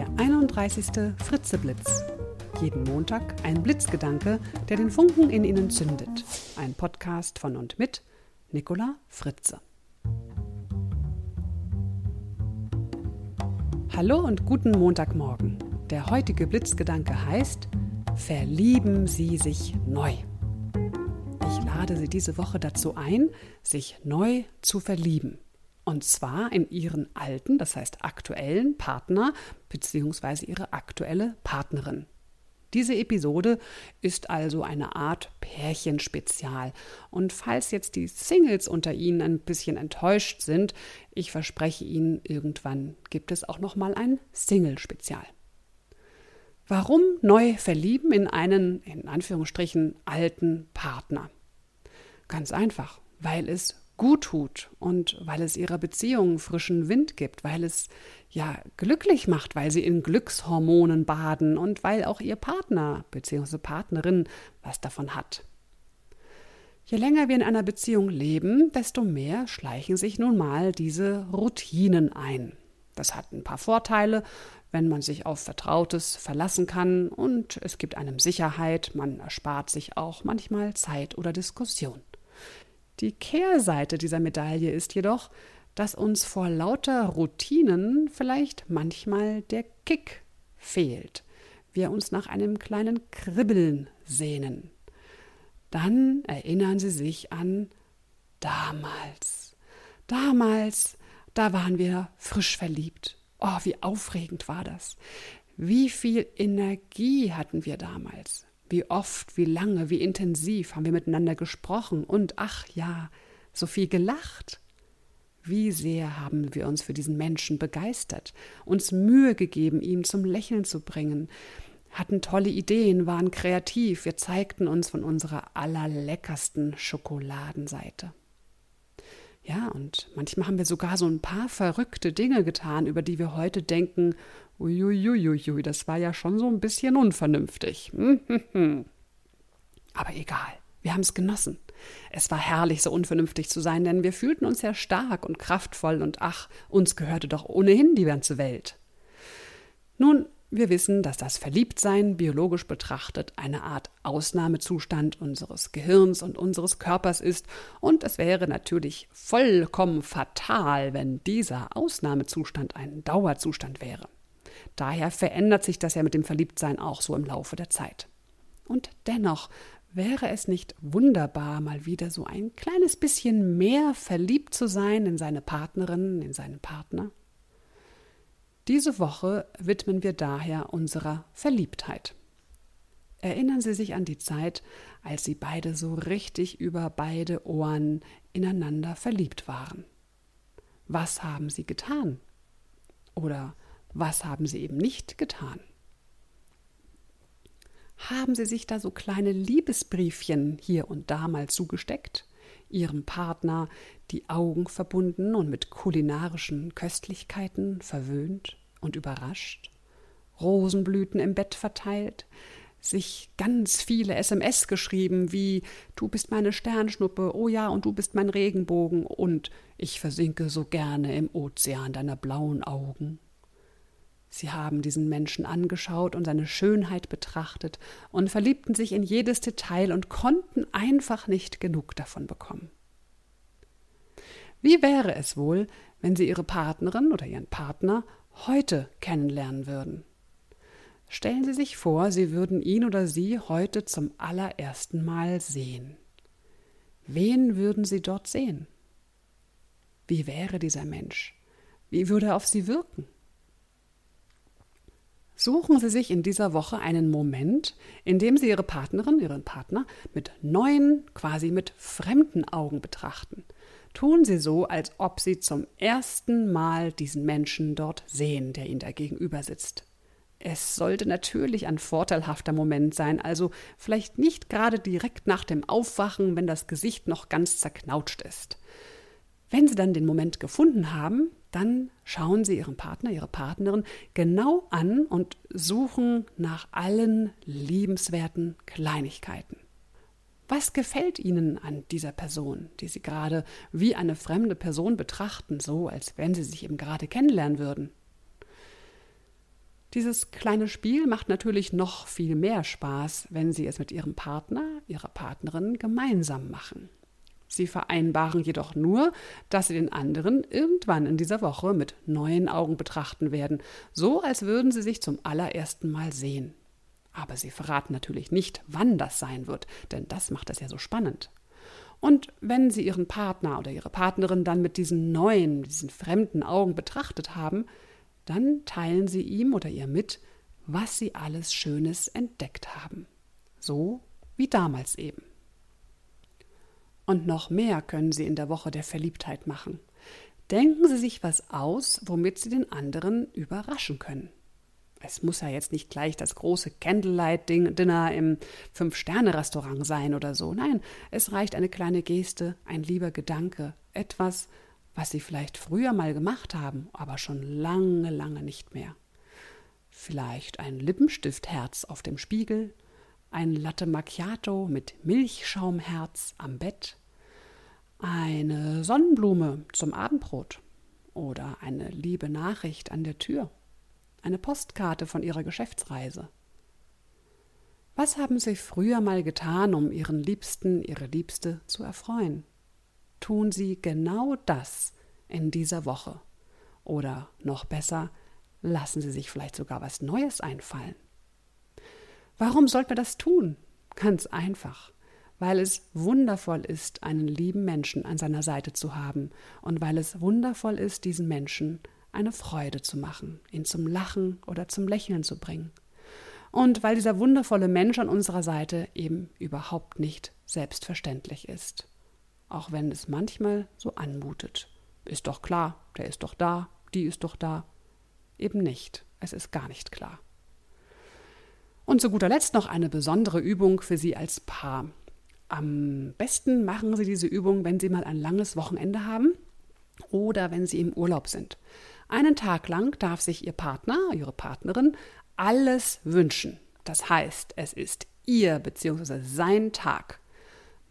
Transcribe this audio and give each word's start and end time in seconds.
der 0.00 0.08
31. 0.16 1.12
Fritzeblitz. 1.18 2.04
Jeden 2.62 2.84
Montag 2.84 3.34
ein 3.44 3.62
Blitzgedanke, 3.62 4.40
der 4.70 4.78
den 4.78 4.90
Funken 4.90 5.28
in 5.28 5.44
Ihnen 5.44 5.68
zündet. 5.68 6.24
Ein 6.56 6.72
Podcast 6.72 7.38
von 7.38 7.54
und 7.54 7.78
mit 7.78 8.02
Nicola 8.50 8.94
Fritze. 9.08 9.60
Hallo 13.94 14.20
und 14.20 14.46
guten 14.46 14.70
Montagmorgen. 14.70 15.58
Der 15.90 16.06
heutige 16.06 16.46
Blitzgedanke 16.46 17.26
heißt 17.26 17.68
Verlieben 18.14 19.06
Sie 19.06 19.36
sich 19.36 19.74
neu. 19.86 20.14
Ich 21.46 21.64
lade 21.66 21.98
Sie 21.98 22.08
diese 22.08 22.38
Woche 22.38 22.58
dazu 22.58 22.94
ein, 22.94 23.28
sich 23.62 23.98
neu 24.02 24.44
zu 24.62 24.80
verlieben. 24.80 25.36
Und 25.90 26.04
zwar 26.04 26.52
in 26.52 26.70
ihren 26.70 27.08
alten, 27.16 27.58
das 27.58 27.74
heißt 27.74 28.04
aktuellen 28.04 28.78
Partner 28.78 29.34
bzw. 29.70 30.44
ihre 30.46 30.72
aktuelle 30.72 31.34
Partnerin. 31.42 32.06
Diese 32.74 32.94
Episode 32.94 33.58
ist 34.00 34.30
also 34.30 34.62
eine 34.62 34.94
Art 34.94 35.32
Pärchenspezial. 35.40 36.72
Und 37.10 37.32
falls 37.32 37.72
jetzt 37.72 37.96
die 37.96 38.06
Singles 38.06 38.68
unter 38.68 38.94
Ihnen 38.94 39.20
ein 39.20 39.40
bisschen 39.40 39.76
enttäuscht 39.76 40.42
sind, 40.42 40.74
ich 41.12 41.32
verspreche 41.32 41.84
Ihnen, 41.84 42.20
irgendwann 42.22 42.94
gibt 43.10 43.32
es 43.32 43.42
auch 43.42 43.58
noch 43.58 43.74
mal 43.74 43.92
ein 43.92 44.20
Single-Spezial. 44.30 45.26
Warum 46.68 47.02
neu 47.20 47.54
verlieben 47.54 48.12
in 48.12 48.28
einen, 48.28 48.80
in 48.82 49.08
Anführungsstrichen, 49.08 49.96
alten 50.04 50.68
Partner? 50.72 51.30
Ganz 52.28 52.52
einfach, 52.52 53.00
weil 53.18 53.48
es 53.48 53.74
gut 54.00 54.22
tut 54.22 54.70
und 54.78 55.18
weil 55.26 55.42
es 55.42 55.58
ihrer 55.58 55.76
Beziehung 55.76 56.38
frischen 56.38 56.88
Wind 56.88 57.18
gibt, 57.18 57.44
weil 57.44 57.62
es 57.62 57.90
ja 58.30 58.56
glücklich 58.78 59.28
macht, 59.28 59.54
weil 59.54 59.70
sie 59.70 59.84
in 59.84 60.02
Glückshormonen 60.02 61.04
baden 61.04 61.58
und 61.58 61.84
weil 61.84 62.06
auch 62.06 62.22
ihr 62.22 62.36
Partner 62.36 63.04
bzw. 63.10 63.58
Partnerin 63.58 64.26
was 64.62 64.80
davon 64.80 65.14
hat. 65.14 65.44
Je 66.86 66.96
länger 66.96 67.28
wir 67.28 67.36
in 67.36 67.42
einer 67.42 67.62
Beziehung 67.62 68.08
leben, 68.08 68.72
desto 68.72 69.02
mehr 69.02 69.46
schleichen 69.46 69.98
sich 69.98 70.18
nun 70.18 70.38
mal 70.38 70.72
diese 70.72 71.26
Routinen 71.30 72.10
ein. 72.10 72.56
Das 72.94 73.14
hat 73.14 73.32
ein 73.32 73.44
paar 73.44 73.58
Vorteile, 73.58 74.22
wenn 74.72 74.88
man 74.88 75.02
sich 75.02 75.26
auf 75.26 75.40
Vertrautes 75.40 76.16
verlassen 76.16 76.66
kann 76.66 77.08
und 77.08 77.60
es 77.62 77.76
gibt 77.76 77.98
einem 77.98 78.18
Sicherheit, 78.18 78.92
man 78.94 79.20
erspart 79.20 79.68
sich 79.68 79.98
auch 79.98 80.24
manchmal 80.24 80.72
Zeit 80.72 81.18
oder 81.18 81.34
Diskussion. 81.34 82.00
Die 83.00 83.12
Kehrseite 83.12 83.98
dieser 83.98 84.20
Medaille 84.20 84.70
ist 84.70 84.94
jedoch, 84.94 85.30
dass 85.74 85.94
uns 85.94 86.24
vor 86.24 86.48
lauter 86.50 87.06
Routinen 87.06 88.08
vielleicht 88.08 88.64
manchmal 88.68 89.42
der 89.42 89.64
Kick 89.86 90.22
fehlt, 90.58 91.24
wir 91.72 91.90
uns 91.90 92.10
nach 92.10 92.26
einem 92.26 92.58
kleinen 92.58 93.10
Kribbeln 93.10 93.88
sehnen. 94.04 94.70
Dann 95.70 96.24
erinnern 96.26 96.78
Sie 96.78 96.90
sich 96.90 97.32
an 97.32 97.70
damals. 98.40 99.56
Damals, 100.06 100.98
da 101.34 101.52
waren 101.52 101.78
wir 101.78 102.10
frisch 102.18 102.56
verliebt. 102.56 103.16
Oh, 103.38 103.58
wie 103.62 103.80
aufregend 103.82 104.48
war 104.48 104.64
das. 104.64 104.96
Wie 105.56 105.88
viel 105.88 106.26
Energie 106.36 107.32
hatten 107.32 107.64
wir 107.64 107.76
damals. 107.76 108.46
Wie 108.70 108.88
oft, 108.88 109.36
wie 109.36 109.44
lange, 109.44 109.90
wie 109.90 110.00
intensiv 110.00 110.74
haben 110.74 110.84
wir 110.84 110.92
miteinander 110.92 111.34
gesprochen 111.34 112.04
und 112.04 112.34
ach 112.36 112.66
ja, 112.68 113.10
so 113.52 113.66
viel 113.66 113.88
gelacht. 113.88 114.60
Wie 115.42 115.72
sehr 115.72 116.20
haben 116.20 116.54
wir 116.54 116.68
uns 116.68 116.82
für 116.82 116.94
diesen 116.94 117.16
Menschen 117.16 117.58
begeistert, 117.58 118.32
uns 118.64 118.92
Mühe 118.92 119.34
gegeben, 119.34 119.80
ihn 119.82 120.04
zum 120.04 120.24
Lächeln 120.24 120.64
zu 120.64 120.80
bringen, 120.80 121.28
hatten 121.90 122.20
tolle 122.20 122.50
Ideen, 122.50 123.06
waren 123.06 123.30
kreativ, 123.30 124.04
wir 124.04 124.16
zeigten 124.16 124.68
uns 124.68 124.90
von 124.90 125.02
unserer 125.02 125.56
allerleckersten 125.56 126.76
Schokoladenseite. 126.76 128.12
Ja, 129.42 129.68
und 129.68 130.08
manchmal 130.14 130.46
haben 130.46 130.58
wir 130.58 130.66
sogar 130.66 130.96
so 130.96 131.06
ein 131.06 131.20
paar 131.20 131.48
verrückte 131.48 132.12
Dinge 132.12 132.44
getan, 132.44 132.86
über 132.86 133.02
die 133.02 133.18
wir 133.18 133.36
heute 133.36 133.62
denken, 133.62 134.14
Uiuiuiui, 134.58 135.62
das 135.62 135.88
war 135.88 135.96
ja 135.96 136.12
schon 136.12 136.38
so 136.38 136.46
ein 136.46 136.60
bisschen 136.60 136.96
unvernünftig. 136.96 137.92
Aber 139.94 140.14
egal, 140.14 140.52
wir 140.82 140.92
haben 140.92 141.00
es 141.00 141.14
genossen. 141.14 141.58
Es 142.10 142.30
war 142.30 142.38
herrlich, 142.38 142.82
so 142.82 142.90
unvernünftig 142.90 143.48
zu 143.48 143.60
sein, 143.60 143.84
denn 143.84 144.02
wir 144.02 144.12
fühlten 144.12 144.44
uns 144.44 144.60
ja 144.60 144.74
stark 144.74 145.24
und 145.24 145.38
kraftvoll 145.38 146.02
und 146.02 146.20
ach, 146.20 146.50
uns 146.68 146.94
gehörte 146.94 147.26
doch 147.26 147.46
ohnehin 147.46 147.94
die 147.94 148.04
ganze 148.04 148.36
Welt. 148.36 148.76
Nun, 149.96 150.26
wir 150.50 150.68
wissen, 150.68 151.02
dass 151.02 151.16
das 151.16 151.38
Verliebtsein 151.38 152.16
biologisch 152.16 152.66
betrachtet 152.66 153.32
eine 153.36 153.62
Art 153.62 153.90
Ausnahmezustand 154.02 155.20
unseres 155.20 155.70
Gehirns 155.70 156.22
und 156.22 156.38
unseres 156.38 156.78
Körpers 156.78 157.20
ist, 157.20 157.46
und 157.80 158.02
es 158.02 158.18
wäre 158.18 158.48
natürlich 158.48 159.08
vollkommen 159.12 160.02
fatal, 160.02 160.92
wenn 160.92 161.22
dieser 161.24 161.68
Ausnahmezustand 161.76 162.74
ein 162.74 163.04
Dauerzustand 163.04 163.80
wäre. 163.80 164.08
Daher 164.74 165.10
verändert 165.10 165.62
sich 165.62 165.78
das 165.78 165.94
ja 165.94 166.02
mit 166.02 166.14
dem 166.14 166.24
Verliebtsein 166.24 166.78
auch 166.78 167.00
so 167.00 167.14
im 167.14 167.24
Laufe 167.24 167.54
der 167.54 167.70
Zeit. 167.70 168.08
Und 168.64 168.90
dennoch 169.06 169.50
wäre 169.92 170.28
es 170.28 170.48
nicht 170.48 170.74
wunderbar, 170.80 171.60
mal 171.60 171.86
wieder 171.86 172.10
so 172.10 172.24
ein 172.24 172.54
kleines 172.56 172.96
bisschen 172.96 173.56
mehr 173.56 173.94
verliebt 173.94 174.54
zu 174.54 174.66
sein 174.66 175.06
in 175.06 175.18
seine 175.18 175.40
Partnerin, 175.40 176.22
in 176.22 176.32
seinen 176.32 176.60
Partner? 176.60 177.10
Diese 178.70 179.00
Woche 179.00 179.48
widmen 179.58 180.04
wir 180.04 180.12
daher 180.12 180.72
unserer 180.72 181.24
Verliebtheit. 181.32 182.14
Erinnern 183.18 183.60
Sie 183.60 183.74
sich 183.74 183.94
an 183.94 184.04
die 184.04 184.16
Zeit, 184.16 184.62
als 185.02 185.24
Sie 185.24 185.34
beide 185.34 185.74
so 185.74 185.94
richtig 185.94 186.60
über 186.60 186.88
beide 186.88 187.44
Ohren 187.48 188.00
ineinander 188.32 188.94
verliebt 188.94 189.48
waren. 189.48 189.82
Was 190.86 191.24
haben 191.24 191.50
Sie 191.50 191.66
getan? 191.66 192.20
Oder 193.16 193.56
was 193.92 194.24
haben 194.24 194.46
sie 194.46 194.60
eben 194.60 194.76
nicht 194.76 195.18
getan? 195.18 195.58
Haben 197.96 198.36
sie 198.36 198.46
sich 198.46 198.68
da 198.68 198.78
so 198.78 198.92
kleine 198.92 199.32
Liebesbriefchen 199.32 200.58
hier 200.62 200.88
und 200.88 201.10
da 201.10 201.26
mal 201.26 201.48
zugesteckt, 201.48 202.24
ihrem 202.68 203.04
Partner 203.04 203.68
die 204.12 204.28
Augen 204.28 204.68
verbunden 204.68 205.34
und 205.34 205.50
mit 205.50 205.70
kulinarischen 205.70 206.76
Köstlichkeiten 206.76 207.82
verwöhnt 207.82 208.59
und 208.80 208.96
überrascht, 208.96 209.70
Rosenblüten 210.40 211.20
im 211.20 211.34
Bett 211.34 211.54
verteilt, 211.54 212.26
sich 212.80 213.30
ganz 213.36 213.82
viele 213.82 214.14
SMS 214.14 214.66
geschrieben 214.66 215.32
wie 215.32 215.62
Du 215.96 216.08
bist 216.08 216.30
meine 216.30 216.52
Sternschnuppe, 216.52 217.36
oh 217.36 217.48
ja, 217.48 217.68
und 217.68 217.84
du 217.84 217.92
bist 217.92 218.14
mein 218.14 218.30
Regenbogen 218.30 219.04
und 219.04 219.50
ich 219.76 220.00
versinke 220.00 220.48
so 220.48 220.64
gerne 220.64 221.14
im 221.14 221.28
Ozean 221.32 221.92
deiner 221.92 222.16
blauen 222.16 222.62
Augen. 222.62 223.18
Sie 224.30 224.50
haben 224.50 224.80
diesen 224.80 225.08
Menschen 225.08 225.44
angeschaut 225.44 226.14
und 226.14 226.24
seine 226.24 226.46
Schönheit 226.46 227.08
betrachtet 227.08 227.78
und 228.12 228.30
verliebten 228.30 228.74
sich 228.74 228.92
in 228.92 229.02
jedes 229.02 229.40
Detail 229.40 229.92
und 229.92 230.08
konnten 230.08 230.66
einfach 230.72 231.26
nicht 231.26 231.60
genug 231.60 231.96
davon 231.96 232.28
bekommen. 232.28 232.70
Wie 234.62 234.82
wäre 234.82 235.16
es 235.16 235.36
wohl, 235.36 235.66
wenn 236.00 236.16
Sie 236.16 236.28
Ihre 236.28 236.44
Partnerin 236.44 237.12
oder 237.12 237.26
Ihren 237.26 237.46
Partner 237.46 238.04
heute 238.46 238.88
kennenlernen 239.00 239.66
würden? 239.66 240.04
Stellen 241.08 241.44
Sie 241.44 241.54
sich 241.54 241.76
vor, 241.76 242.12
Sie 242.12 242.30
würden 242.30 242.62
ihn 242.62 242.84
oder 242.84 243.08
sie 243.08 243.38
heute 243.38 243.84
zum 243.84 244.12
allerersten 244.16 245.04
Mal 245.04 245.40
sehen. 245.40 245.96
Wen 247.06 247.56
würden 247.56 247.84
Sie 247.84 248.00
dort 248.00 248.28
sehen? 248.28 248.68
Wie 250.06 250.28
wäre 250.28 250.60
dieser 250.60 250.84
Mensch? 250.84 251.34
Wie 251.90 252.08
würde 252.08 252.26
er 252.26 252.36
auf 252.36 252.46
Sie 252.46 252.68
wirken? 252.68 253.06
Suchen 255.34 255.80
Sie 255.80 255.88
sich 255.88 256.10
in 256.10 256.22
dieser 256.22 256.52
Woche 256.52 256.78
einen 256.78 257.10
Moment, 257.10 257.74
in 258.04 258.18
dem 258.18 258.36
Sie 258.36 258.48
Ihre 258.48 258.62
Partnerin, 258.62 259.18
Ihren 259.18 259.42
Partner 259.42 259.86
mit 260.14 260.30
neuen, 260.42 261.04
quasi 261.14 261.50
mit 261.50 261.72
fremden 261.76 262.44
Augen 262.44 262.80
betrachten. 262.80 263.44
Tun 263.94 264.24
Sie 264.24 264.38
so, 264.38 264.66
als 264.66 264.92
ob 264.98 265.20
Sie 265.20 265.40
zum 265.40 265.66
ersten 265.78 266.52
Mal 266.52 266.92
diesen 266.92 267.24
Menschen 267.24 267.74
dort 267.74 268.04
sehen, 268.06 268.52
der 268.52 268.66
Ihnen 268.66 268.78
da 268.78 268.92
gegenüber 268.92 269.42
sitzt. 269.42 269.84
Es 270.38 270.74
sollte 270.74 271.06
natürlich 271.06 271.66
ein 271.66 271.78
vorteilhafter 271.78 272.52
Moment 272.52 272.94
sein, 272.94 273.20
also 273.20 273.50
vielleicht 273.76 274.16
nicht 274.16 274.48
gerade 274.48 274.78
direkt 274.78 275.26
nach 275.26 275.44
dem 275.44 275.68
Aufwachen, 275.68 276.34
wenn 276.34 276.46
das 276.46 276.66
Gesicht 276.66 277.08
noch 277.08 277.28
ganz 277.28 277.58
zerknautscht 277.58 278.22
ist. 278.22 278.58
Wenn 279.50 279.68
Sie 279.68 279.74
dann 279.74 279.92
den 279.92 280.06
Moment 280.06 280.40
gefunden 280.40 280.94
haben, 280.94 281.30
dann 281.50 281.90
schauen 282.04 282.44
Sie 282.44 282.56
Ihren 282.56 282.76
Partner, 282.76 283.10
Ihre 283.10 283.28
Partnerin 283.28 283.84
genau 284.14 284.66
an 284.70 285.04
und 285.04 285.36
suchen 285.52 286.24
nach 286.38 286.68
allen 286.70 287.32
liebenswerten 287.44 288.56
Kleinigkeiten. 288.64 289.59
Was 290.50 290.72
gefällt 290.72 291.20
Ihnen 291.20 291.58
an 291.58 291.84
dieser 291.92 292.10
Person, 292.10 292.70
die 292.80 292.88
Sie 292.88 293.00
gerade 293.00 293.44
wie 293.70 293.94
eine 293.94 294.16
fremde 294.16 294.56
Person 294.56 294.96
betrachten, 294.96 295.60
so 295.60 295.86
als 295.86 296.18
wenn 296.18 296.34
Sie 296.34 296.42
sich 296.42 296.64
eben 296.64 296.76
gerade 296.76 297.06
kennenlernen 297.06 297.60
würden? 297.60 297.90
Dieses 299.94 300.32
kleine 300.32 300.66
Spiel 300.66 301.06
macht 301.06 301.28
natürlich 301.28 301.72
noch 301.72 302.08
viel 302.08 302.34
mehr 302.34 302.64
Spaß, 302.64 303.28
wenn 303.30 303.52
Sie 303.52 303.64
es 303.64 303.78
mit 303.78 303.92
Ihrem 303.92 304.16
Partner, 304.16 304.64
Ihrer 304.88 305.06
Partnerin 305.06 305.78
gemeinsam 305.78 306.50
machen. 306.50 306.88
Sie 307.46 307.68
vereinbaren 307.68 308.40
jedoch 308.40 308.74
nur, 308.74 309.12
dass 309.50 309.68
Sie 309.68 309.74
den 309.74 309.92
anderen 309.92 310.42
irgendwann 310.50 311.06
in 311.06 311.16
dieser 311.16 311.42
Woche 311.42 311.74
mit 311.74 311.94
neuen 312.06 312.48
Augen 312.48 312.76
betrachten 312.76 313.30
werden, 313.30 313.62
so 313.92 314.20
als 314.20 314.42
würden 314.42 314.72
Sie 314.72 314.82
sich 314.82 315.00
zum 315.00 315.20
allerersten 315.22 315.92
Mal 315.92 316.12
sehen. 316.12 316.54
Aber 317.20 317.36
Sie 317.36 317.50
verraten 317.50 317.92
natürlich 317.92 318.32
nicht, 318.32 318.62
wann 318.66 318.96
das 318.96 319.18
sein 319.18 319.46
wird, 319.46 319.66
denn 319.92 320.08
das 320.08 320.30
macht 320.30 320.48
es 320.48 320.60
ja 320.60 320.68
so 320.68 320.78
spannend. 320.78 321.30
Und 322.00 322.28
wenn 322.40 322.70
Sie 322.70 322.86
Ihren 322.86 323.06
Partner 323.06 323.58
oder 323.58 323.70
Ihre 323.70 323.90
Partnerin 323.90 324.42
dann 324.42 324.62
mit 324.62 324.78
diesen 324.78 325.12
neuen, 325.12 325.64
diesen 325.64 325.90
fremden 325.90 326.42
Augen 326.42 326.74
betrachtet 326.74 327.36
haben, 327.36 327.66
dann 328.24 328.62
teilen 328.64 329.06
Sie 329.06 329.20
ihm 329.20 329.52
oder 329.52 329.68
ihr 329.68 329.86
mit, 329.86 330.18
was 330.66 330.96
Sie 330.96 331.14
alles 331.14 331.52
Schönes 331.52 332.08
entdeckt 332.08 332.74
haben. 332.74 333.06
So 333.58 334.00
wie 334.38 334.48
damals 334.48 334.94
eben. 334.94 335.22
Und 337.04 337.26
noch 337.26 337.50
mehr 337.50 337.82
können 337.82 338.12
Sie 338.12 338.24
in 338.24 338.36
der 338.36 338.48
Woche 338.48 338.70
der 338.70 338.84
Verliebtheit 338.84 339.46
machen. 339.46 339.78
Denken 340.50 340.88
Sie 340.88 340.96
sich 340.96 341.22
was 341.22 341.50
aus, 341.50 342.00
womit 342.06 342.38
Sie 342.38 342.48
den 342.48 342.72
anderen 342.72 343.30
überraschen 343.32 343.98
können. 343.98 344.30
Es 345.02 345.22
muss 345.22 345.40
ja 345.40 345.48
jetzt 345.48 345.72
nicht 345.72 345.88
gleich 345.88 346.16
das 346.16 346.34
große 346.34 346.70
Candlelight-Dinner 346.72 348.12
im 348.12 348.36
Fünf-Sterne-Restaurant 348.72 349.86
sein 349.86 350.14
oder 350.14 350.34
so. 350.34 350.52
Nein, 350.52 350.82
es 351.10 351.32
reicht 351.32 351.54
eine 351.54 351.70
kleine 351.70 352.02
Geste, 352.02 352.56
ein 352.66 352.82
lieber 352.82 353.10
Gedanke, 353.10 353.74
etwas, 353.94 354.48
was 354.94 355.10
Sie 355.10 355.20
vielleicht 355.20 355.56
früher 355.56 355.94
mal 355.94 356.12
gemacht 356.12 356.54
haben, 356.54 356.90
aber 356.92 357.16
schon 357.16 357.42
lange, 357.42 358.10
lange 358.10 358.42
nicht 358.42 358.74
mehr. 358.74 358.94
Vielleicht 359.90 360.60
ein 360.60 360.78
Lippenstiftherz 360.78 361.84
auf 361.84 362.02
dem 362.02 362.18
Spiegel, 362.18 362.74
ein 363.30 363.54
Latte 363.54 363.86
Macchiato 363.86 364.66
mit 364.68 364.94
Milchschaumherz 365.04 366.34
am 366.36 366.58
Bett, 366.58 366.98
eine 367.98 368.84
Sonnenblume 368.84 369.64
zum 369.72 369.94
Abendbrot 369.94 370.60
oder 371.14 371.56
eine 371.60 371.88
liebe 371.88 372.28
Nachricht 372.28 372.92
an 372.92 373.04
der 373.04 373.18
Tür, 373.18 373.50
eine 374.22 374.38
Postkarte 374.38 375.06
von 375.06 375.22
Ihrer 375.22 375.44
Geschäftsreise. 375.44 376.28
Was 377.96 378.16
haben 378.16 378.38
Sie 378.38 378.56
früher 378.56 379.00
mal 379.00 379.22
getan, 379.22 379.74
um 379.74 379.90
Ihren 379.92 380.22
Liebsten, 380.22 380.82
Ihre 380.82 381.06
Liebste 381.06 381.60
zu 381.66 381.82
erfreuen? 381.82 382.44
tun 383.20 383.52
Sie 383.52 383.80
genau 383.80 384.36
das 384.46 384.92
in 385.28 385.50
dieser 385.50 385.84
Woche. 385.84 386.20
Oder 386.82 387.28
noch 387.42 387.64
besser, 387.64 388.10
lassen 388.62 389.00
Sie 389.00 389.12
sich 389.12 389.30
vielleicht 389.30 389.54
sogar 389.54 389.80
was 389.80 390.02
Neues 390.02 390.40
einfallen. 390.40 390.96
Warum 392.38 392.66
sollten 392.66 392.90
wir 392.90 392.96
das 392.96 393.18
tun? 393.18 393.56
Ganz 393.94 394.26
einfach, 394.26 394.92
weil 395.38 395.60
es 395.60 395.88
wundervoll 395.92 396.60
ist, 396.60 397.02
einen 397.02 397.28
lieben 397.28 397.64
Menschen 397.64 398.04
an 398.04 398.18
seiner 398.18 398.42
Seite 398.42 398.72
zu 398.72 398.96
haben 398.96 399.30
und 399.62 399.80
weil 399.80 399.98
es 399.98 400.20
wundervoll 400.20 400.78
ist, 400.78 401.04
diesen 401.04 401.28
Menschen 401.28 401.80
eine 402.12 402.32
Freude 402.32 402.82
zu 402.82 402.98
machen, 402.98 403.40
ihn 403.50 403.64
zum 403.64 403.86
Lachen 403.86 404.42
oder 404.46 404.68
zum 404.68 404.88
Lächeln 404.88 405.22
zu 405.22 405.38
bringen. 405.38 405.72
Und 406.50 406.82
weil 406.82 406.96
dieser 406.96 407.18
wundervolle 407.18 407.68
Mensch 407.68 407.98
an 407.98 408.08
unserer 408.08 408.42
Seite 408.42 408.88
eben 408.94 409.30
überhaupt 409.38 410.00
nicht 410.00 410.32
selbstverständlich 410.46 411.48
ist 411.48 411.86
auch 412.50 412.72
wenn 412.72 412.90
es 412.92 413.08
manchmal 413.08 413.66
so 413.78 413.94
anmutet. 413.94 414.68
Ist 415.06 415.26
doch 415.26 415.40
klar, 415.40 415.80
der 415.96 416.06
ist 416.06 416.22
doch 416.22 416.34
da, 416.34 416.68
die 416.92 417.04
ist 417.04 417.24
doch 417.24 417.36
da. 417.36 417.64
Eben 418.36 418.58
nicht, 418.58 419.04
es 419.20 419.32
ist 419.32 419.52
gar 419.52 419.68
nicht 419.68 419.92
klar. 419.92 420.18
Und 421.86 422.00
zu 422.00 422.10
guter 422.10 422.28
Letzt 422.28 422.54
noch 422.54 422.66
eine 422.66 422.88
besondere 422.88 423.40
Übung 423.40 423.80
für 423.80 423.96
Sie 423.96 424.16
als 424.16 424.40
Paar. 424.40 424.90
Am 425.48 426.14
besten 426.18 426.64
machen 426.64 426.96
Sie 426.96 427.04
diese 427.04 427.26
Übung, 427.26 427.64
wenn 427.64 427.80
Sie 427.80 427.88
mal 427.88 428.04
ein 428.04 428.16
langes 428.16 428.56
Wochenende 428.56 429.06
haben 429.06 429.34
oder 430.10 430.50
wenn 430.50 430.66
Sie 430.66 430.80
im 430.80 430.92
Urlaub 430.92 431.28
sind. 431.28 431.56
Einen 432.10 432.34
Tag 432.34 432.66
lang 432.66 432.98
darf 432.98 433.20
sich 433.20 433.46
Ihr 433.46 433.52
Partner, 433.52 433.96
Ihre 434.12 434.32
Partnerin 434.32 434.96
alles 435.36 436.00
wünschen. 436.02 436.58
Das 436.82 437.08
heißt, 437.08 437.52
es 437.54 437.72
ist 437.72 438.08
Ihr 438.26 438.58
bzw. 438.58 439.20
sein 439.22 439.70
Tag. 439.70 440.18